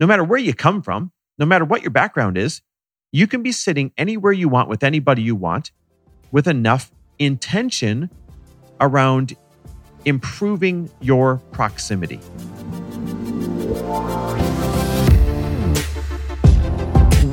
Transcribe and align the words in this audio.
no 0.00 0.06
matter 0.06 0.24
where 0.24 0.38
you 0.38 0.54
come 0.54 0.82
from, 0.82 1.12
no 1.38 1.46
matter 1.46 1.64
what 1.64 1.82
your 1.82 1.90
background 1.90 2.38
is, 2.38 2.62
you 3.12 3.26
can 3.26 3.42
be 3.42 3.52
sitting 3.52 3.92
anywhere 3.96 4.32
you 4.32 4.48
want 4.48 4.68
with 4.68 4.82
anybody 4.82 5.22
you 5.22 5.34
want 5.34 5.70
with 6.30 6.46
enough 6.46 6.90
intention 7.18 8.10
around 8.80 9.34
improving 10.04 10.90
your 11.00 11.36
proximity. 11.52 12.20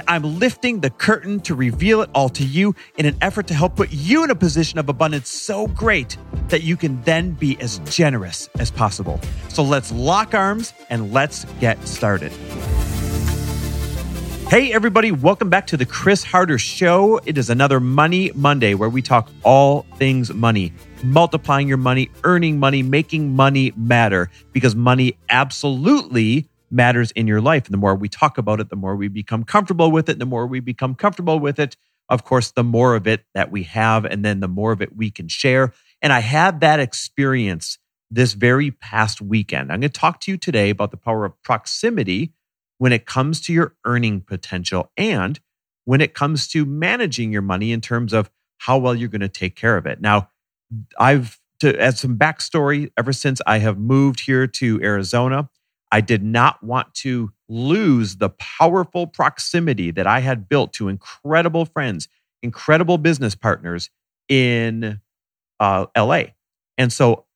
and 0.00 0.08
I'm 0.08 0.38
lifting 0.38 0.80
the 0.80 0.88
curtain 0.88 1.40
to 1.40 1.54
reveal 1.54 2.00
it 2.00 2.10
all 2.14 2.30
to 2.30 2.44
you 2.44 2.74
in 2.96 3.04
an 3.04 3.16
effort 3.20 3.46
to 3.48 3.54
help 3.54 3.76
put 3.76 3.92
you 3.92 4.24
in 4.24 4.30
a 4.30 4.34
position 4.34 4.78
of 4.78 4.88
abundance 4.88 5.28
so 5.28 5.66
great 5.66 6.16
that 6.48 6.62
you 6.62 6.76
can 6.76 7.02
then 7.02 7.32
be 7.32 7.60
as 7.60 7.80
generous 7.80 8.48
as 8.58 8.70
possible. 8.70 9.20
So 9.48 9.62
let's 9.62 9.92
lock 9.92 10.34
arms 10.34 10.72
and 10.88 11.12
let's 11.12 11.44
get 11.60 11.86
started. 11.86 12.32
Hey, 14.48 14.72
everybody, 14.72 15.12
welcome 15.12 15.50
back 15.50 15.66
to 15.68 15.76
the 15.76 15.86
Chris 15.86 16.24
Harder 16.24 16.58
Show. 16.58 17.20
It 17.26 17.36
is 17.38 17.50
another 17.50 17.78
Money 17.78 18.32
Monday 18.34 18.74
where 18.74 18.88
we 18.88 19.02
talk 19.02 19.30
all 19.44 19.86
things 19.96 20.32
money, 20.32 20.72
multiplying 21.04 21.68
your 21.68 21.76
money, 21.76 22.10
earning 22.24 22.58
money, 22.58 22.82
making 22.82 23.36
money 23.36 23.72
matter 23.76 24.30
because 24.52 24.74
money 24.74 25.18
absolutely 25.28 26.48
matters 26.70 27.10
in 27.12 27.26
your 27.26 27.40
life. 27.40 27.66
And 27.66 27.72
the 27.72 27.78
more 27.78 27.94
we 27.94 28.08
talk 28.08 28.38
about 28.38 28.60
it, 28.60 28.68
the 28.68 28.76
more 28.76 28.96
we 28.96 29.08
become 29.08 29.44
comfortable 29.44 29.90
with 29.90 30.08
it. 30.08 30.18
The 30.18 30.26
more 30.26 30.46
we 30.46 30.60
become 30.60 30.94
comfortable 30.94 31.38
with 31.38 31.58
it, 31.58 31.76
of 32.08 32.24
course, 32.24 32.50
the 32.50 32.64
more 32.64 32.96
of 32.96 33.06
it 33.06 33.24
that 33.34 33.50
we 33.50 33.64
have, 33.64 34.04
and 34.04 34.24
then 34.24 34.40
the 34.40 34.48
more 34.48 34.72
of 34.72 34.82
it 34.82 34.96
we 34.96 35.10
can 35.10 35.28
share. 35.28 35.72
And 36.02 36.12
I 36.12 36.20
had 36.20 36.60
that 36.60 36.80
experience 36.80 37.78
this 38.10 38.32
very 38.32 38.70
past 38.70 39.20
weekend. 39.20 39.70
I'm 39.70 39.80
going 39.80 39.92
to 39.92 40.00
talk 40.00 40.20
to 40.22 40.30
you 40.32 40.36
today 40.36 40.70
about 40.70 40.90
the 40.90 40.96
power 40.96 41.24
of 41.24 41.40
proximity 41.42 42.32
when 42.78 42.92
it 42.92 43.06
comes 43.06 43.40
to 43.42 43.52
your 43.52 43.76
earning 43.84 44.20
potential 44.20 44.90
and 44.96 45.38
when 45.84 46.00
it 46.00 46.14
comes 46.14 46.48
to 46.48 46.64
managing 46.64 47.30
your 47.32 47.42
money 47.42 47.72
in 47.72 47.80
terms 47.80 48.12
of 48.12 48.30
how 48.58 48.78
well 48.78 48.94
you're 48.94 49.08
going 49.08 49.20
to 49.20 49.28
take 49.28 49.54
care 49.54 49.76
of 49.76 49.86
it. 49.86 50.00
Now, 50.00 50.30
I've 50.98 51.38
to 51.60 51.78
add 51.80 51.98
some 51.98 52.16
backstory, 52.16 52.90
ever 52.96 53.12
since 53.12 53.40
I 53.46 53.58
have 53.58 53.78
moved 53.78 54.20
here 54.20 54.46
to 54.46 54.80
Arizona, 54.82 55.50
I 55.92 56.00
did 56.00 56.22
not 56.22 56.62
want 56.62 56.94
to 56.96 57.32
lose 57.48 58.16
the 58.16 58.30
powerful 58.30 59.06
proximity 59.06 59.90
that 59.90 60.06
I 60.06 60.20
had 60.20 60.48
built 60.48 60.72
to 60.74 60.88
incredible 60.88 61.64
friends, 61.64 62.08
incredible 62.42 62.96
business 62.98 63.34
partners 63.34 63.90
in 64.28 65.00
uh, 65.58 65.86
LA. 65.96 66.22
And 66.78 66.92
so 66.92 67.26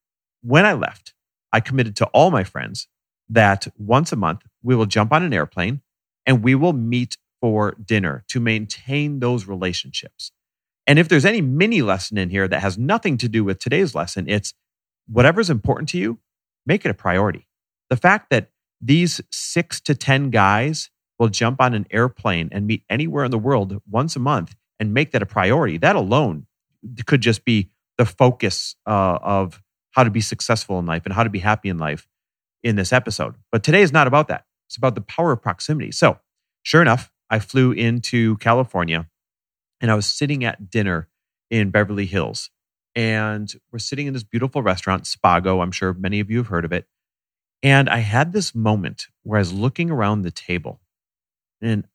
when 0.42 0.66
I 0.66 0.74
left, 0.74 1.14
I 1.52 1.61
committed 1.61 1.96
to 1.96 2.06
all 2.06 2.30
my 2.30 2.44
friends 2.44 2.88
that 3.28 3.66
once 3.77 4.12
a 4.12 4.16
month 4.16 4.42
we 4.62 4.77
will 4.77 4.86
jump 4.86 5.12
on 5.12 5.22
an 5.22 5.33
airplane 5.33 5.80
and 6.27 6.42
we 6.42 6.55
will 6.55 6.72
meet 6.72 7.16
for 7.41 7.72
dinner 7.84 8.24
to 8.28 8.41
maintain 8.41 9.20
those 9.20 9.46
relationships. 9.46 10.30
And 10.86 10.98
if 10.98 11.08
there's 11.08 11.24
any 11.24 11.41
mini 11.41 11.83
lesson 11.83 12.18
in 12.18 12.30
here 12.30 12.46
that 12.48 12.61
has 12.61 12.78
nothing 12.78 13.16
to 13.18 13.29
do 13.29 13.42
with 13.45 13.58
today's 13.58 13.95
lesson, 13.95 14.29
it's 14.29 14.55
whatever's 15.06 15.50
important 15.50 15.89
to 15.90 15.98
you, 15.98 16.18
make 16.67 16.84
it 16.84 16.90
a 16.90 16.95
priority. 16.95 17.46
The 17.90 17.96
fact 17.96 18.30
that 18.30 18.50
these 18.80 19.20
six 19.30 19.80
to 19.83 19.95
10 19.95 20.30
guys 20.30 20.90
will 21.18 21.28
jump 21.28 21.61
on 21.61 21.74
an 21.74 21.86
airplane 21.90 22.48
and 22.52 22.67
meet 22.67 22.83
anywhere 22.90 23.24
in 23.24 23.30
the 23.30 23.39
world 23.39 23.80
once 23.89 24.17
a 24.17 24.18
month 24.18 24.55
and 24.80 24.92
make 24.92 25.12
that 25.12 25.22
a 25.22 25.27
priority, 25.27 25.78
that 25.78 25.96
alone 25.96 26.46
could 27.06 27.20
just 27.20 27.44
be 27.44 27.70
the 27.96 28.05
focus 28.05 28.74
uh, 28.86 29.18
of 29.23 29.62
how 29.92 30.02
to 30.02 30.11
be 30.11 30.20
successful 30.20 30.78
in 30.78 30.86
life 30.86 31.02
and 31.05 31.14
how 31.14 31.23
to 31.23 31.30
be 31.30 31.39
happy 31.39 31.68
in 31.68 31.78
life 31.78 32.08
in 32.62 32.77
this 32.77 32.92
episode. 32.92 33.36
But 33.52 33.62
today 33.62 33.83
is 33.83 33.92
not 33.92 34.06
about 34.06 34.28
that. 34.28 34.44
It's 34.67 34.77
about 34.77 34.94
the 34.94 35.00
power 35.00 35.33
of 35.33 35.42
proximity. 35.42 35.92
So, 35.92 36.18
sure 36.62 36.83
enough, 36.83 37.12
I 37.30 37.39
flew 37.39 37.73
into 37.73 38.36
California 38.39 39.08
and 39.80 39.90
I 39.90 39.94
was 39.94 40.06
sitting 40.06 40.44
at 40.44 40.70
dinner 40.70 41.08
in 41.50 41.70
Beverly 41.70 42.06
Hills. 42.06 42.50
And 42.96 43.52
we're 43.73 43.78
sitting 43.78 44.06
in 44.06 44.12
this 44.12 44.24
beautiful 44.24 44.62
restaurant, 44.62 45.05
Spago. 45.05 45.62
I'm 45.62 45.73
sure 45.73 45.92
many 45.94 46.20
of 46.20 46.30
you 46.30 46.39
have 46.39 46.46
heard 46.48 46.64
of 46.64 46.73
it. 46.73 46.86
And 47.64 47.89
I 47.89 48.01
had 48.01 48.35
this 48.35 48.55
moment 48.55 49.07
where 49.23 49.39
I 49.39 49.41
was 49.41 49.55
looking 49.55 49.91
around 49.91 50.20
the 50.20 50.30
table 50.30 50.83
and 51.63 51.89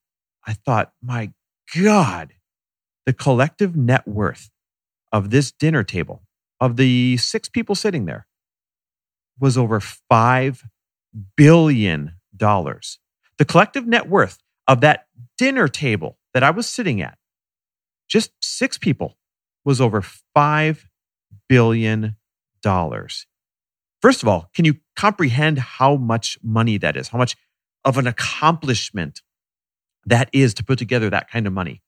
I 0.46 0.54
thought, 0.54 0.94
my 1.00 1.32
God, 1.76 2.34
the 3.06 3.14
collective 3.14 3.76
net 3.76 4.08
worth 4.08 4.50
of 5.12 5.30
this 5.30 5.52
dinner 5.52 5.84
table, 5.84 6.24
of 6.60 6.76
the 6.76 7.18
six 7.18 7.48
people 7.48 7.76
sitting 7.76 8.06
there, 8.06 8.26
was 9.40 9.60
over 9.60 9.80
$5 9.80 10.64
billion. 11.38 12.16
The 12.40 13.46
collective 13.48 13.86
net 13.86 14.10
worth 14.10 14.40
of 14.68 14.82
that 14.82 15.06
dinner 15.38 15.68
table 15.68 16.18
that 16.34 16.42
I 16.42 16.50
was 16.50 16.68
sitting 16.68 17.00
at, 17.00 17.20
just 18.08 18.32
six 18.42 18.80
people, 18.80 19.18
was 19.64 19.80
over 19.80 20.04
$5 20.36 20.86
billion. 21.48 22.16
First 24.02 24.24
of 24.24 24.30
all, 24.30 24.50
can 24.54 24.66
you 24.66 24.76
comprehend 24.96 25.60
how 25.60 25.96
much 25.96 26.38
money 26.42 26.78
that 26.78 26.96
is? 26.96 27.10
How 27.10 27.18
much 27.18 27.36
of 27.84 27.98
an 27.98 28.08
accomplishment 28.08 29.22
that 30.06 30.30
is 30.32 30.54
to 30.56 30.64
put 30.64 30.80
together 30.80 31.10
that 31.10 31.30
kind 31.30 31.48
of 31.48 31.54
money? 31.54 31.82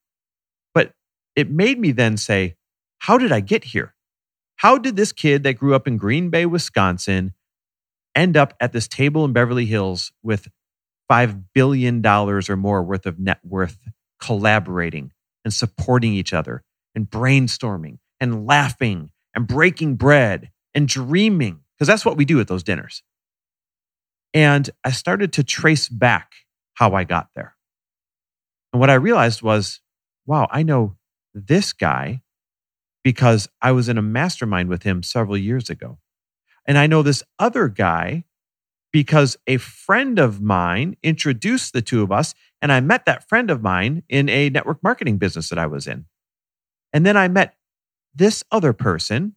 But 0.74 0.92
it 1.34 1.50
made 1.50 1.78
me 1.78 1.92
then 1.92 2.16
say, 2.16 2.56
how 2.98 3.18
did 3.18 3.32
I 3.32 3.40
get 3.40 3.64
here? 3.64 3.94
How 4.56 4.78
did 4.78 4.96
this 4.96 5.12
kid 5.12 5.42
that 5.42 5.54
grew 5.54 5.74
up 5.74 5.88
in 5.88 5.96
Green 5.96 6.30
Bay, 6.30 6.46
Wisconsin, 6.46 7.32
end 8.14 8.36
up 8.36 8.54
at 8.60 8.72
this 8.72 8.86
table 8.86 9.24
in 9.24 9.32
Beverly 9.32 9.66
Hills 9.66 10.12
with 10.22 10.48
$5 11.10 11.44
billion 11.54 12.06
or 12.06 12.56
more 12.56 12.82
worth 12.82 13.06
of 13.06 13.18
net 13.18 13.40
worth 13.42 13.78
collaborating 14.20 15.12
and 15.44 15.52
supporting 15.52 16.12
each 16.12 16.32
other 16.32 16.62
and 16.94 17.10
brainstorming 17.10 17.98
and 18.20 18.46
laughing 18.46 19.10
and 19.34 19.46
breaking 19.46 19.96
bread 19.96 20.50
and 20.74 20.86
dreaming 20.86 21.60
because 21.82 21.88
that's 21.88 22.04
what 22.04 22.16
we 22.16 22.24
do 22.24 22.38
at 22.38 22.46
those 22.46 22.62
dinners. 22.62 23.02
And 24.32 24.70
I 24.84 24.92
started 24.92 25.32
to 25.32 25.42
trace 25.42 25.88
back 25.88 26.30
how 26.74 26.94
I 26.94 27.02
got 27.02 27.30
there. 27.34 27.56
And 28.72 28.78
what 28.78 28.88
I 28.88 28.94
realized 28.94 29.42
was, 29.42 29.80
wow, 30.24 30.46
I 30.52 30.62
know 30.62 30.94
this 31.34 31.72
guy 31.72 32.22
because 33.02 33.48
I 33.60 33.72
was 33.72 33.88
in 33.88 33.98
a 33.98 34.02
mastermind 34.02 34.68
with 34.68 34.84
him 34.84 35.02
several 35.02 35.36
years 35.36 35.68
ago. 35.68 35.98
And 36.68 36.78
I 36.78 36.86
know 36.86 37.02
this 37.02 37.24
other 37.40 37.66
guy 37.66 38.26
because 38.92 39.36
a 39.48 39.56
friend 39.56 40.20
of 40.20 40.40
mine 40.40 40.96
introduced 41.02 41.72
the 41.72 41.82
two 41.82 42.04
of 42.04 42.12
us. 42.12 42.32
And 42.60 42.70
I 42.70 42.78
met 42.78 43.06
that 43.06 43.28
friend 43.28 43.50
of 43.50 43.60
mine 43.60 44.04
in 44.08 44.28
a 44.28 44.50
network 44.50 44.84
marketing 44.84 45.18
business 45.18 45.48
that 45.48 45.58
I 45.58 45.66
was 45.66 45.88
in. 45.88 46.04
And 46.92 47.04
then 47.04 47.16
I 47.16 47.26
met 47.26 47.56
this 48.14 48.44
other 48.52 48.72
person 48.72 49.34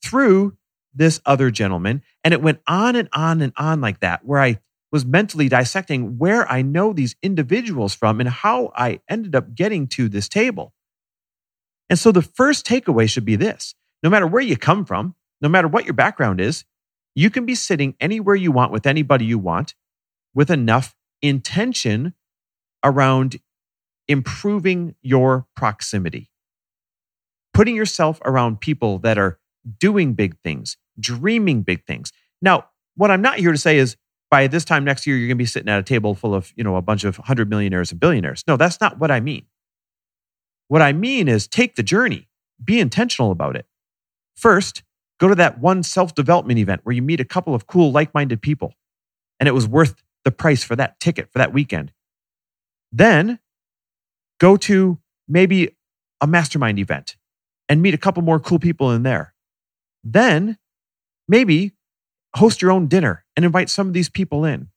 through 0.00 0.56
this 0.96 1.20
other 1.24 1.50
gentleman. 1.50 2.02
And 2.24 2.34
it 2.34 2.42
went 2.42 2.60
on 2.66 2.96
and 2.96 3.08
on 3.12 3.40
and 3.40 3.52
on 3.56 3.80
like 3.80 4.00
that, 4.00 4.24
where 4.24 4.40
I 4.40 4.60
was 4.90 5.04
mentally 5.04 5.48
dissecting 5.48 6.18
where 6.18 6.50
I 6.50 6.62
know 6.62 6.92
these 6.92 7.16
individuals 7.22 7.94
from 7.94 8.20
and 8.20 8.28
how 8.28 8.72
I 8.74 9.00
ended 9.08 9.34
up 9.34 9.54
getting 9.54 9.86
to 9.88 10.08
this 10.08 10.28
table. 10.28 10.72
And 11.90 11.98
so 11.98 12.12
the 12.12 12.22
first 12.22 12.66
takeaway 12.66 13.08
should 13.08 13.24
be 13.24 13.36
this 13.36 13.74
no 14.02 14.10
matter 14.10 14.26
where 14.26 14.42
you 14.42 14.56
come 14.56 14.84
from, 14.84 15.14
no 15.40 15.48
matter 15.48 15.68
what 15.68 15.84
your 15.84 15.94
background 15.94 16.40
is, 16.40 16.64
you 17.14 17.30
can 17.30 17.46
be 17.46 17.54
sitting 17.54 17.94
anywhere 18.00 18.34
you 18.34 18.52
want 18.52 18.72
with 18.72 18.86
anybody 18.86 19.24
you 19.24 19.38
want 19.38 19.74
with 20.34 20.50
enough 20.50 20.94
intention 21.22 22.14
around 22.84 23.40
improving 24.06 24.94
your 25.02 25.46
proximity. 25.56 26.30
Putting 27.54 27.74
yourself 27.74 28.20
around 28.24 28.60
people 28.60 28.98
that 29.00 29.18
are 29.18 29.38
doing 29.78 30.14
big 30.14 30.36
things, 30.42 30.76
dreaming 30.98 31.62
big 31.62 31.84
things. 31.84 32.12
Now, 32.40 32.66
what 32.96 33.10
I'm 33.10 33.22
not 33.22 33.38
here 33.38 33.52
to 33.52 33.58
say 33.58 33.78
is 33.78 33.96
by 34.30 34.46
this 34.46 34.64
time 34.64 34.84
next 34.84 35.06
year, 35.06 35.16
you're 35.16 35.28
going 35.28 35.36
to 35.36 35.42
be 35.42 35.46
sitting 35.46 35.68
at 35.68 35.78
a 35.78 35.82
table 35.82 36.14
full 36.14 36.34
of, 36.34 36.52
you 36.56 36.64
know, 36.64 36.76
a 36.76 36.82
bunch 36.82 37.04
of 37.04 37.16
hundred 37.16 37.48
millionaires 37.48 37.90
and 37.90 38.00
billionaires. 38.00 38.44
No, 38.46 38.56
that's 38.56 38.80
not 38.80 38.98
what 38.98 39.10
I 39.10 39.20
mean. 39.20 39.46
What 40.68 40.82
I 40.82 40.92
mean 40.92 41.28
is 41.28 41.46
take 41.46 41.76
the 41.76 41.82
journey, 41.82 42.28
be 42.62 42.80
intentional 42.80 43.30
about 43.30 43.56
it. 43.56 43.66
First, 44.34 44.82
go 45.18 45.28
to 45.28 45.34
that 45.36 45.60
one 45.60 45.82
self 45.82 46.14
development 46.14 46.58
event 46.58 46.80
where 46.84 46.94
you 46.94 47.02
meet 47.02 47.20
a 47.20 47.24
couple 47.24 47.54
of 47.54 47.66
cool, 47.66 47.92
like 47.92 48.12
minded 48.14 48.42
people, 48.42 48.74
and 49.38 49.48
it 49.48 49.52
was 49.52 49.68
worth 49.68 50.02
the 50.24 50.32
price 50.32 50.64
for 50.64 50.74
that 50.76 50.98
ticket 50.98 51.30
for 51.30 51.38
that 51.38 51.52
weekend. 51.52 51.92
Then 52.90 53.38
go 54.38 54.56
to 54.56 54.98
maybe 55.28 55.76
a 56.20 56.26
mastermind 56.26 56.78
event 56.78 57.16
and 57.68 57.80
meet 57.80 57.94
a 57.94 57.98
couple 57.98 58.22
more 58.22 58.40
cool 58.40 58.58
people 58.58 58.90
in 58.90 59.02
there. 59.02 59.34
Then 60.08 60.56
maybe 61.26 61.72
host 62.36 62.62
your 62.62 62.70
own 62.70 62.86
dinner 62.86 63.24
and 63.34 63.44
invite 63.44 63.68
some 63.68 63.88
of 63.88 63.92
these 63.92 64.08
people 64.08 64.44
in. 64.44 64.68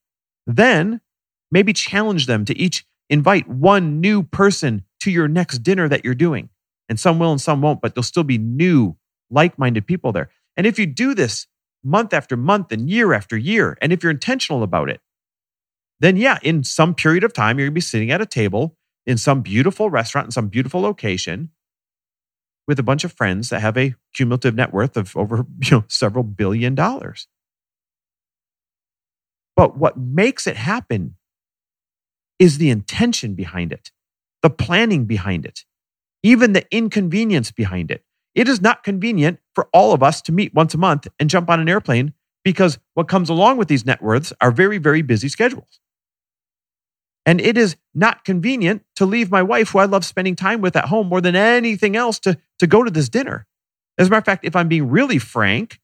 Then 0.48 1.02
maybe 1.52 1.72
challenge 1.72 2.26
them 2.26 2.46
to 2.46 2.58
each 2.58 2.86
invite 3.10 3.48
one 3.48 4.02
new 4.02 4.24
person 4.24 4.84
to 5.02 5.12
your 5.12 5.28
next 5.28 5.60
dinner 5.60 5.88
that 5.88 6.04
you're 6.04 6.16
doing. 6.16 6.50
And 6.88 7.00
some 7.00 7.20
will 7.20 7.31
and 7.31 7.40
some 7.40 7.62
won't, 7.62 7.81
but 7.81 7.94
there'll 7.94 8.04
still 8.04 8.24
be 8.24 8.40
new 8.40 8.98
like 9.30 9.60
minded 9.60 9.86
people 9.86 10.12
there. 10.12 10.30
And 10.58 10.66
if 10.66 10.80
you 10.80 10.88
do 10.88 11.14
this 11.14 11.46
month 11.84 12.12
after 12.12 12.36
month 12.36 12.72
and 12.72 12.90
year 12.90 13.14
after 13.14 13.38
year, 13.38 13.78
and 13.82 13.94
if 13.94 14.02
you're 14.02 14.12
intentional 14.12 14.64
about 14.64 14.90
it, 14.90 15.00
then 16.00 16.18
yeah, 16.18 16.40
in 16.42 16.64
some 16.64 16.96
period 16.96 17.24
of 17.24 17.34
time, 17.34 17.60
you're 17.60 17.68
going 17.68 17.74
to 17.74 17.75
be 17.75 17.82
sitting 17.82 18.10
at 18.10 18.22
a 18.22 18.25
table 18.25 18.75
in 19.06 19.18
some 19.18 19.42
beautiful 19.42 19.90
restaurant 19.92 20.28
in 20.28 20.32
some 20.32 20.48
beautiful 20.48 20.82
location 20.82 21.52
with 22.69 22.77
a 22.77 22.83
bunch 22.83 23.04
of 23.04 23.12
friends 23.12 23.50
that 23.50 23.62
have 23.62 23.75
a 23.77 23.95
cumulative 24.13 24.54
net 24.54 24.71
worth 24.71 24.95
of 24.95 25.18
over 25.18 25.38
you 25.63 25.71
know, 25.71 25.83
several 25.88 26.24
billion 26.24 26.75
dollars. 26.75 27.27
But 29.56 29.75
what 29.75 29.98
makes 29.98 30.45
it 30.45 30.56
happen 30.56 31.16
is 32.38 32.60
the 32.60 32.69
intention 32.69 33.33
behind 33.33 33.74
it, 33.74 33.89
the 34.44 34.51
planning 34.51 35.06
behind 35.06 35.45
it, 35.45 35.66
even 36.21 36.54
the 36.54 36.63
inconvenience 36.71 37.51
behind 37.51 37.89
it. 37.89 38.04
It 38.36 38.48
is 38.48 38.62
not 38.62 38.83
convenient 38.83 39.39
for 39.56 39.68
all 39.74 39.92
of 39.92 40.04
us 40.04 40.22
to 40.22 40.31
meet 40.31 40.54
once 40.54 40.75
a 40.75 40.77
month 40.77 41.07
and 41.19 41.27
jump 41.27 41.50
on 41.50 41.60
an 41.60 41.68
airplane 41.68 42.13
because 42.44 42.77
what 42.94 43.07
comes 43.07 43.30
along 43.30 43.57
with 43.57 43.68
these 43.68 43.86
net 43.86 44.01
worths 44.01 44.31
are 44.39 44.51
very, 44.51 44.77
very 44.77 45.01
busy 45.01 45.27
schedules. 45.27 45.80
And 47.30 47.40
it 47.40 47.60
is 47.60 47.76
not 47.94 48.26
convenient 48.26 48.81
to 48.96 49.06
leave 49.06 49.30
my 49.30 49.44
wife, 49.44 49.70
who 49.70 49.78
I 49.78 49.86
love 49.86 50.04
spending 50.04 50.36
time 50.36 50.62
with 50.62 50.76
at 50.76 50.86
home 50.86 51.06
more 51.10 51.22
than 51.22 51.36
anything 51.36 51.96
else, 51.96 52.18
to, 52.22 52.40
to 52.58 52.66
go 52.66 52.81
to 52.81 52.90
this 52.90 53.08
dinner. 53.08 53.46
As 54.00 54.08
a 54.08 54.10
matter 54.10 54.18
of 54.18 54.26
fact, 54.26 54.46
if 54.46 54.56
I'm 54.56 54.68
being 54.68 54.90
really 54.90 55.20
frank, 55.20 55.80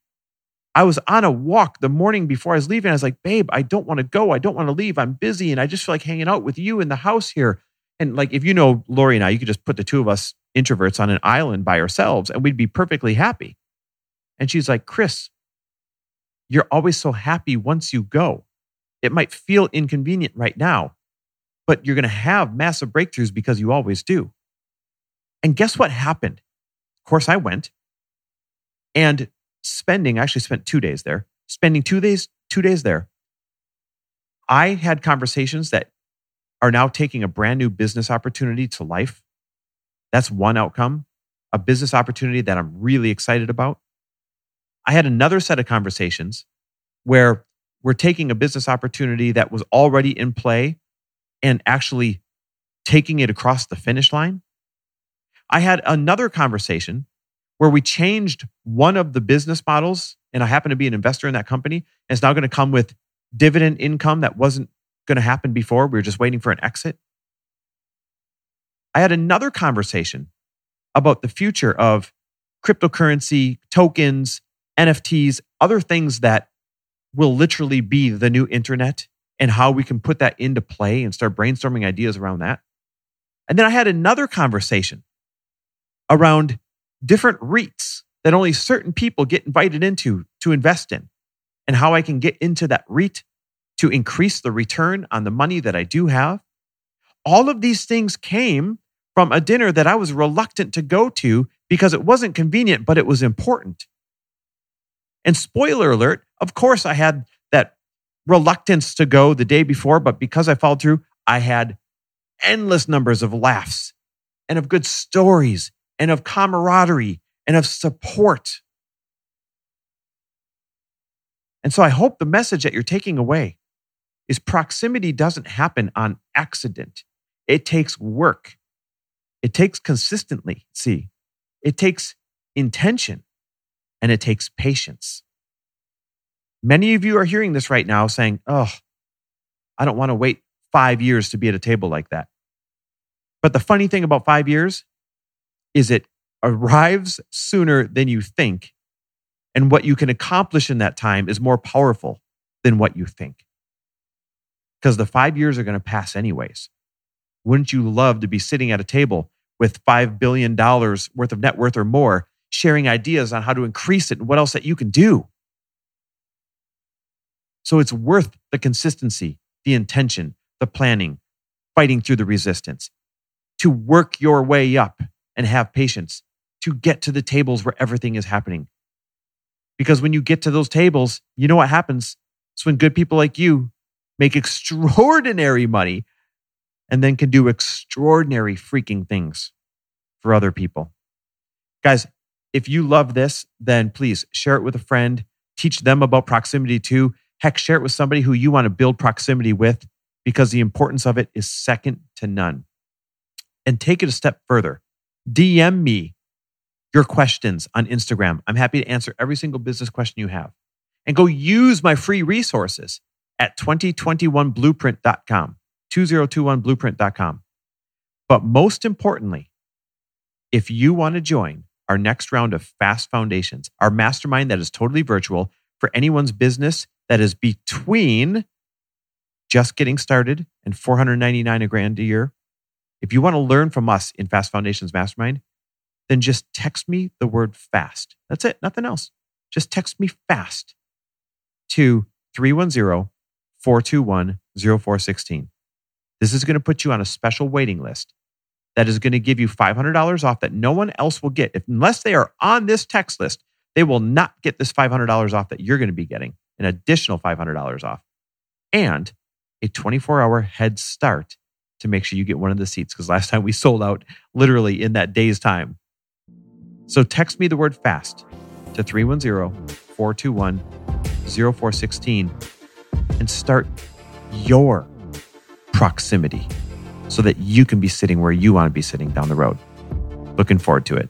I 0.74 0.82
was 0.82 0.98
on 1.08 1.24
a 1.24 1.30
walk 1.30 1.82
the 1.82 1.88
morning 1.88 2.26
before 2.26 2.54
I 2.54 2.56
was 2.56 2.68
leaving. 2.68 2.90
I 2.90 2.96
was 2.96 3.04
like, 3.04 3.22
babe, 3.24 3.48
I 3.52 3.62
don't 3.62 3.86
want 3.86 4.00
to 4.00 4.04
go. 4.04 4.32
I 4.32 4.40
don't 4.40 4.56
want 4.56 4.70
to 4.70 4.72
leave. 4.72 4.98
I'm 4.98 5.14
busy 5.14 5.52
and 5.52 5.62
I 5.62 5.68
just 5.68 5.86
feel 5.86 5.94
like 5.94 6.02
hanging 6.02 6.28
out 6.28 6.42
with 6.42 6.58
you 6.58 6.80
in 6.80 6.90
the 6.90 6.96
house 6.96 7.30
here. 7.30 7.62
And 8.00 8.16
like, 8.16 8.34
if 8.34 8.44
you 8.44 8.56
know 8.56 8.84
Lori 8.88 9.16
and 9.16 9.24
I, 9.24 9.30
you 9.30 9.38
could 9.38 9.48
just 9.48 9.66
put 9.66 9.78
the 9.78 9.84
two 9.84 10.02
of 10.02 10.08
us 10.08 10.34
introverts 10.58 11.00
on 11.00 11.12
an 11.12 11.20
island 11.22 11.64
by 11.64 11.80
ourselves 11.80 12.32
and 12.32 12.44
we'd 12.44 12.58
be 12.58 12.66
perfectly 12.66 13.14
happy. 13.14 13.56
And 14.40 14.50
she's 14.50 14.68
like, 14.68 14.88
Chris, 14.88 15.30
you're 16.50 16.68
always 16.72 16.98
so 16.98 17.12
happy 17.12 17.56
once 17.56 17.94
you 17.94 18.02
go. 18.02 18.46
It 19.04 19.12
might 19.12 19.32
feel 19.32 19.70
inconvenient 19.72 20.34
right 20.36 20.58
now, 20.58 20.95
but 21.68 21.86
you're 21.86 21.96
going 21.96 22.04
to 22.04 22.10
have 22.10 22.56
massive 22.56 22.90
breakthroughs 22.90 23.34
because 23.34 23.60
you 23.60 23.72
always 23.72 24.04
do. 24.04 24.32
And 25.44 25.56
guess 25.56 25.78
what 25.78 25.92
happened? 25.92 26.42
Of 27.06 27.10
course, 27.10 27.30
I 27.30 27.36
went. 27.36 27.72
And 28.94 29.30
spending, 29.64 30.18
I 30.18 30.24
actually 30.24 30.42
spent 30.42 30.66
two 30.66 30.80
days 30.80 31.04
there, 31.04 31.26
spending 31.48 31.84
two 31.84 32.00
days, 32.00 32.30
two 32.50 32.62
days 32.62 32.84
there. 32.84 33.10
I 34.48 34.70
had 34.70 35.02
conversations 35.02 35.72
that 35.72 35.92
are 36.62 36.72
now 36.72 36.88
taking 36.88 37.24
a 37.24 37.28
brand 37.28 37.58
new 37.58 37.70
business 37.70 38.10
opportunity 38.10 38.68
to 38.70 38.84
life. 38.84 39.22
That's 40.12 40.32
one 40.32 40.56
outcome, 40.58 41.06
a 41.52 41.60
business 41.60 41.94
opportunity 41.94 42.42
that 42.42 42.58
I'm 42.58 42.80
really 42.80 43.10
excited 43.10 43.50
about. 43.50 43.80
I 44.86 44.92
had 44.94 45.06
another 45.06 45.40
set 45.40 45.60
of 45.60 45.66
conversations 45.66 46.46
where 47.04 47.46
we're 47.84 47.94
taking 47.94 48.32
a 48.32 48.36
business 48.36 48.68
opportunity 48.68 49.32
that 49.32 49.52
was 49.52 49.64
already 49.72 50.18
in 50.18 50.34
play 50.34 50.78
and 51.46 51.62
actually 51.68 52.22
taking 52.86 53.20
it 53.20 53.30
across 53.30 53.68
the 53.68 53.76
finish 53.76 54.12
line. 54.12 54.42
I 55.48 55.60
had 55.60 55.80
another 55.86 56.28
conversation 56.28 57.06
where 57.60 57.70
we 57.70 57.82
changed 57.82 58.48
one 58.64 58.98
of 58.98 59.14
the 59.14 59.22
business 59.22 59.62
models, 59.66 60.18
and 60.34 60.42
I 60.42 60.48
happen 60.48 60.72
to 60.72 60.76
be 60.76 60.88
an 60.88 60.96
investor 60.96 61.28
in 61.28 61.36
that 61.36 61.46
company, 61.46 61.76
and 61.76 62.16
it's 62.16 62.24
now 62.24 62.34
going 62.34 62.42
to 62.42 62.50
come 62.50 62.72
with 62.72 62.96
dividend 63.36 63.80
income 63.80 64.22
that 64.22 64.38
wasn't 64.38 64.70
going 65.08 65.18
to 65.18 65.22
happen 65.22 65.54
before. 65.54 65.86
We 65.86 66.00
were 66.00 66.02
just 66.02 66.18
waiting 66.18 66.40
for 66.40 66.52
an 66.52 66.58
exit. 66.64 66.98
I 68.96 69.02
had 69.02 69.12
another 69.12 69.52
conversation 69.52 70.32
about 70.96 71.22
the 71.22 71.28
future 71.28 71.74
of 71.74 72.12
cryptocurrency, 72.66 73.60
tokens, 73.70 74.42
NFTs, 74.80 75.42
other 75.62 75.80
things 75.80 76.22
that 76.22 76.50
will 77.14 77.36
literally 77.36 77.82
be 77.82 78.10
the 78.10 78.32
new 78.32 78.48
internet 78.50 79.08
and 79.40 79.52
how 79.52 79.72
we 79.72 79.84
can 79.84 80.00
put 80.00 80.20
that 80.20 80.40
into 80.40 80.62
play 80.62 81.04
and 81.04 81.14
start 81.14 81.36
brainstorming 81.36 81.86
ideas 81.86 82.18
around 82.18 82.40
that. 82.40 82.62
And 83.48 83.60
then 83.60 83.66
I 83.66 83.70
had 83.70 83.88
another 83.88 84.28
conversation 84.28 85.04
around 86.10 86.60
different 87.04 87.40
REITs 87.40 88.04
that 88.24 88.34
only 88.34 88.54
certain 88.54 88.94
people 88.94 89.26
get 89.26 89.46
invited 89.46 89.84
into 89.84 90.26
to 90.42 90.52
invest 90.52 90.92
in 90.92 91.10
and 91.68 91.76
how 91.76 91.94
I 91.94 92.02
can 92.02 92.20
get 92.20 92.38
into 92.38 92.68
that 92.68 92.86
REIT 92.88 93.24
to 93.78 93.90
increase 93.90 94.42
the 94.42 94.52
return 94.52 95.06
on 95.12 95.24
the 95.24 95.32
money 95.32 95.60
that 95.60 95.76
I 95.76 95.84
do 95.84 96.08
have. 96.08 96.40
All 97.26 97.50
of 97.50 97.62
these 97.62 97.86
things 97.86 98.18
came 98.18 98.80
from 99.14 99.32
a 99.32 99.42
dinner 99.42 99.72
that 99.72 99.88
I 99.88 99.96
was 99.96 100.14
reluctant 100.14 100.74
to 100.74 100.82
go 100.82 101.10
to 101.10 101.48
because 101.70 101.94
it 101.94 102.04
wasn't 102.04 102.36
convenient, 102.36 102.86
but 102.86 102.98
it 102.98 103.06
was 103.06 103.24
important. 103.24 103.86
And 105.24 105.36
spoiler 105.36 105.92
alert, 105.92 106.26
of 106.40 106.54
course, 106.54 106.86
I 106.86 106.94
had 106.94 107.26
reluctance 108.28 108.96
to 108.96 109.06
go 109.06 109.34
the 109.34 109.46
day 109.46 109.64
before, 109.64 110.00
but 110.00 110.20
because 110.20 110.48
I 110.48 110.56
followed 110.56 110.82
through, 110.82 111.02
I 111.28 111.40
had 111.40 111.78
endless 112.44 112.88
numbers 112.88 113.24
of 113.24 113.34
laughs 113.34 113.94
and 114.50 114.60
of 114.60 114.70
good 114.70 114.86
stories 114.86 115.72
and 116.00 116.12
of 116.12 116.24
camaraderie 116.24 117.22
and 117.48 117.56
of 117.56 117.66
support. 117.66 118.62
And 121.64 121.74
so 121.74 121.82
I 121.82 121.90
hope 121.90 122.20
the 122.20 122.26
message 122.26 122.64
that 122.64 122.74
you're 122.74 122.84
taking 122.84 123.18
away 123.18 123.58
is 124.28 124.40
proximity 124.40 125.12
doesn't 125.12 125.48
happen 125.48 125.92
on 125.96 126.20
accident. 126.36 127.04
It 127.48 127.66
takes 127.66 128.00
work. 128.00 128.58
It 129.42 129.54
takes 129.54 129.80
consistently, 129.80 130.66
see, 130.74 131.10
it 131.62 131.78
takes 131.78 132.16
intention 132.56 133.24
and 134.02 134.12
it 134.12 134.20
takes 134.22 134.50
patience. 134.50 135.24
Many 136.68 136.96
of 136.96 137.06
you 137.06 137.20
are 137.20 137.26
hearing 137.26 137.54
this 137.54 137.70
right 137.70 137.86
now 137.86 138.08
saying, 138.08 138.40
Oh, 138.48 138.72
I 139.78 139.86
don't 139.86 139.98
want 139.98 140.10
to 140.10 140.16
wait 140.16 140.42
five 140.72 141.00
years 141.00 141.30
to 141.30 141.38
be 141.38 141.48
at 141.48 141.54
a 141.54 141.60
table 141.60 141.90
like 141.90 142.10
that. 142.10 142.28
But 143.44 143.54
the 143.54 143.60
funny 143.60 143.88
thing 143.88 144.04
about 144.04 144.26
five 144.26 144.48
years 144.48 144.84
is 145.76 145.92
it 145.92 146.08
arrives 146.42 147.20
sooner 147.30 147.86
than 147.86 148.08
you 148.08 148.20
think. 148.20 148.74
And 149.54 149.70
what 149.70 149.86
you 149.86 149.96
can 149.96 150.10
accomplish 150.10 150.72
in 150.72 150.80
that 150.80 150.98
time 150.98 151.30
is 151.30 151.40
more 151.40 151.60
powerful 151.60 152.20
than 152.64 152.80
what 152.80 152.98
you 152.98 153.06
think. 153.06 153.46
Because 154.82 154.98
the 154.98 155.06
five 155.06 155.38
years 155.38 155.60
are 155.60 155.64
going 155.64 155.78
to 155.78 155.80
pass 155.80 156.16
anyways. 156.16 156.72
Wouldn't 157.44 157.74
you 157.74 157.88
love 157.88 158.22
to 158.22 158.28
be 158.28 158.40
sitting 158.40 158.72
at 158.72 158.82
a 158.82 158.84
table 158.84 159.30
with 159.60 159.86
$5 159.86 160.18
billion 160.18 160.56
worth 160.56 161.32
of 161.32 161.40
net 161.40 161.60
worth 161.60 161.78
or 161.78 161.86
more, 161.86 162.28
sharing 162.50 162.88
ideas 162.88 163.32
on 163.34 163.44
how 163.44 163.54
to 163.54 163.66
increase 163.66 164.10
it 164.10 164.18
and 164.18 164.28
what 164.28 164.40
else 164.40 164.54
that 164.54 164.66
you 164.66 164.76
can 164.76 164.90
do? 164.90 165.28
So 167.66 167.80
it's 167.80 167.92
worth 167.92 168.38
the 168.52 168.60
consistency, 168.60 169.40
the 169.66 169.74
intention, 169.74 170.36
the 170.62 170.68
planning, 170.68 171.20
fighting 171.76 172.00
through 172.00 172.18
the 172.18 172.26
resistance 172.26 172.92
to 173.60 173.70
work 173.70 174.22
your 174.22 174.44
way 174.44 174.78
up 174.78 175.02
and 175.36 175.48
have 175.48 175.74
patience 175.74 176.24
to 176.64 176.74
get 176.74 177.02
to 177.02 177.12
the 177.12 177.22
tables 177.24 177.66
where 177.66 177.76
everything 177.80 178.16
is 178.16 178.26
happening. 178.26 178.68
Because 179.78 180.02
when 180.02 180.14
you 180.14 180.22
get 180.22 180.44
to 180.44 180.52
those 180.52 180.70
tables, 180.70 181.22
you 181.36 181.48
know 181.48 181.58
what 181.58 181.70
happens? 181.70 182.18
It's 182.56 182.66
when 182.66 182.78
good 182.78 182.96
people 182.96 183.18
like 183.18 183.38
you 183.38 183.72
make 184.20 184.36
extraordinary 184.38 185.68
money 185.68 186.06
and 186.90 187.04
then 187.04 187.18
can 187.18 187.30
do 187.32 187.48
extraordinary 187.48 188.56
freaking 188.56 189.10
things 189.10 189.52
for 190.22 190.34
other 190.34 190.52
people. 190.52 190.94
Guys, 191.84 192.08
if 192.54 192.70
you 192.70 192.88
love 192.88 193.14
this, 193.16 193.46
then 193.60 193.90
please 193.90 194.26
share 194.32 194.56
it 194.56 194.64
with 194.64 194.76
a 194.76 194.80
friend, 194.80 195.26
teach 195.58 195.80
them 195.82 196.02
about 196.02 196.26
proximity 196.26 196.80
too. 196.80 197.14
Heck, 197.46 197.60
share 197.60 197.76
it 197.76 197.84
with 197.84 197.92
somebody 197.92 198.22
who 198.22 198.34
you 198.34 198.50
want 198.50 198.66
to 198.66 198.72
build 198.72 198.98
proximity 198.98 199.54
with 199.54 199.88
because 200.24 200.50
the 200.50 200.62
importance 200.62 201.06
of 201.06 201.20
it 201.20 201.30
is 201.36 201.48
second 201.48 202.00
to 202.16 202.26
none. 202.26 202.66
And 203.68 203.80
take 203.80 204.02
it 204.02 204.10
a 204.10 204.12
step 204.12 204.40
further. 204.48 204.82
DM 205.32 205.84
me 205.84 206.16
your 206.92 207.04
questions 207.04 207.68
on 207.76 207.86
Instagram. 207.86 208.40
I'm 208.48 208.56
happy 208.56 208.82
to 208.82 208.90
answer 208.90 209.14
every 209.20 209.36
single 209.36 209.60
business 209.60 209.92
question 209.92 210.22
you 210.22 210.30
have. 210.30 210.54
And 211.06 211.16
go 211.16 211.28
use 211.28 211.84
my 211.84 211.94
free 211.94 212.24
resources 212.24 213.00
at 213.38 213.60
2021blueprint.com, 213.60 215.56
2021blueprint.com. 215.94 217.44
But 218.28 218.44
most 218.44 218.86
importantly, 218.86 219.52
if 220.52 220.72
you 220.72 220.96
want 220.96 221.14
to 221.14 221.22
join 221.22 221.66
our 221.88 222.00
next 222.00 222.32
round 222.32 222.56
of 222.56 222.74
Fast 222.80 223.12
Foundations, 223.12 223.70
our 223.80 223.92
mastermind 223.92 224.50
that 224.50 224.58
is 224.58 224.72
totally 224.72 225.04
virtual 225.04 225.52
for 225.80 225.92
anyone's 225.94 226.32
business 226.32 226.88
that 227.10 227.20
is 227.20 227.36
between 227.36 228.46
just 229.50 229.76
getting 229.76 229.98
started 229.98 230.48
and 230.64 230.78
499 230.78 231.62
a 231.62 231.68
grand 231.68 232.00
a 232.00 232.04
year, 232.04 232.34
if 233.02 233.14
you 233.14 233.22
want 233.22 233.36
to 233.36 233.40
learn 233.40 233.70
from 233.70 233.90
us 233.90 234.12
in 234.16 234.28
Fast 234.28 234.52
Foundations 234.52 234.94
Mastermind, 234.94 235.42
then 236.10 236.22
just 236.22 236.46
text 236.54 236.88
me 236.90 237.12
the 237.20 237.28
word 237.28 237.56
fast. 237.56 238.16
That's 238.30 238.46
it, 238.46 238.58
nothing 238.62 238.86
else. 238.86 239.12
Just 239.52 239.72
text 239.72 240.00
me 240.00 240.10
fast 240.28 240.76
to 241.70 242.06
310 242.36 243.10
421 243.60 244.40
0416. 244.58 245.50
This 246.22 246.34
is 246.34 246.44
going 246.44 246.56
to 246.56 246.60
put 246.60 246.84
you 246.84 246.92
on 246.92 247.02
a 247.02 247.06
special 247.06 247.50
waiting 247.50 247.82
list 247.82 248.14
that 248.76 248.88
is 248.88 249.00
going 249.00 249.14
to 249.14 249.20
give 249.20 249.40
you 249.40 249.48
$500 249.48 250.24
off 250.24 250.40
that 250.42 250.54
no 250.54 250.72
one 250.72 250.92
else 251.00 251.24
will 251.24 251.30
get. 251.30 251.52
If, 251.54 251.64
unless 251.68 252.04
they 252.04 252.14
are 252.14 252.34
on 252.40 252.66
this 252.66 252.86
text 252.86 253.20
list, 253.20 253.44
they 253.74 253.84
will 253.84 254.00
not 254.00 254.34
get 254.42 254.60
this 254.60 254.72
$500 254.72 255.34
off 255.34 255.50
that 255.50 255.60
you're 255.60 255.78
going 255.78 255.90
to 255.90 255.94
be 255.94 256.06
getting, 256.06 256.34
an 256.60 256.66
additional 256.66 257.20
$500 257.20 257.84
off, 257.84 258.02
and 258.74 259.12
a 259.62 259.68
24 259.68 260.22
hour 260.22 260.42
head 260.42 260.80
start 260.80 261.38
to 261.80 261.88
make 261.88 262.06
sure 262.06 262.18
you 262.18 262.24
get 262.24 262.40
one 262.40 262.52
of 262.52 262.58
the 262.58 262.66
seats. 262.66 262.94
Because 262.94 263.10
last 263.10 263.30
time 263.32 263.44
we 263.44 263.52
sold 263.52 263.84
out 263.84 264.04
literally 264.34 264.82
in 264.82 264.94
that 264.94 265.14
day's 265.14 265.40
time. 265.40 265.78
So 266.88 267.04
text 267.04 267.40
me 267.40 267.48
the 267.48 267.58
word 267.58 267.76
fast 267.76 268.26
to 268.76 268.84
310 268.84 269.68
421 269.68 270.60
0416 271.28 272.32
and 273.20 273.30
start 273.30 273.68
your 274.32 274.88
proximity 275.74 276.48
so 277.08 277.22
that 277.22 277.38
you 277.38 277.66
can 277.66 277.80
be 277.80 277.88
sitting 277.88 278.22
where 278.22 278.32
you 278.32 278.54
want 278.54 278.68
to 278.68 278.72
be 278.72 278.82
sitting 278.82 279.10
down 279.10 279.30
the 279.30 279.36
road. 279.36 279.58
Looking 280.38 280.58
forward 280.58 280.86
to 280.88 280.96
it. 280.96 281.10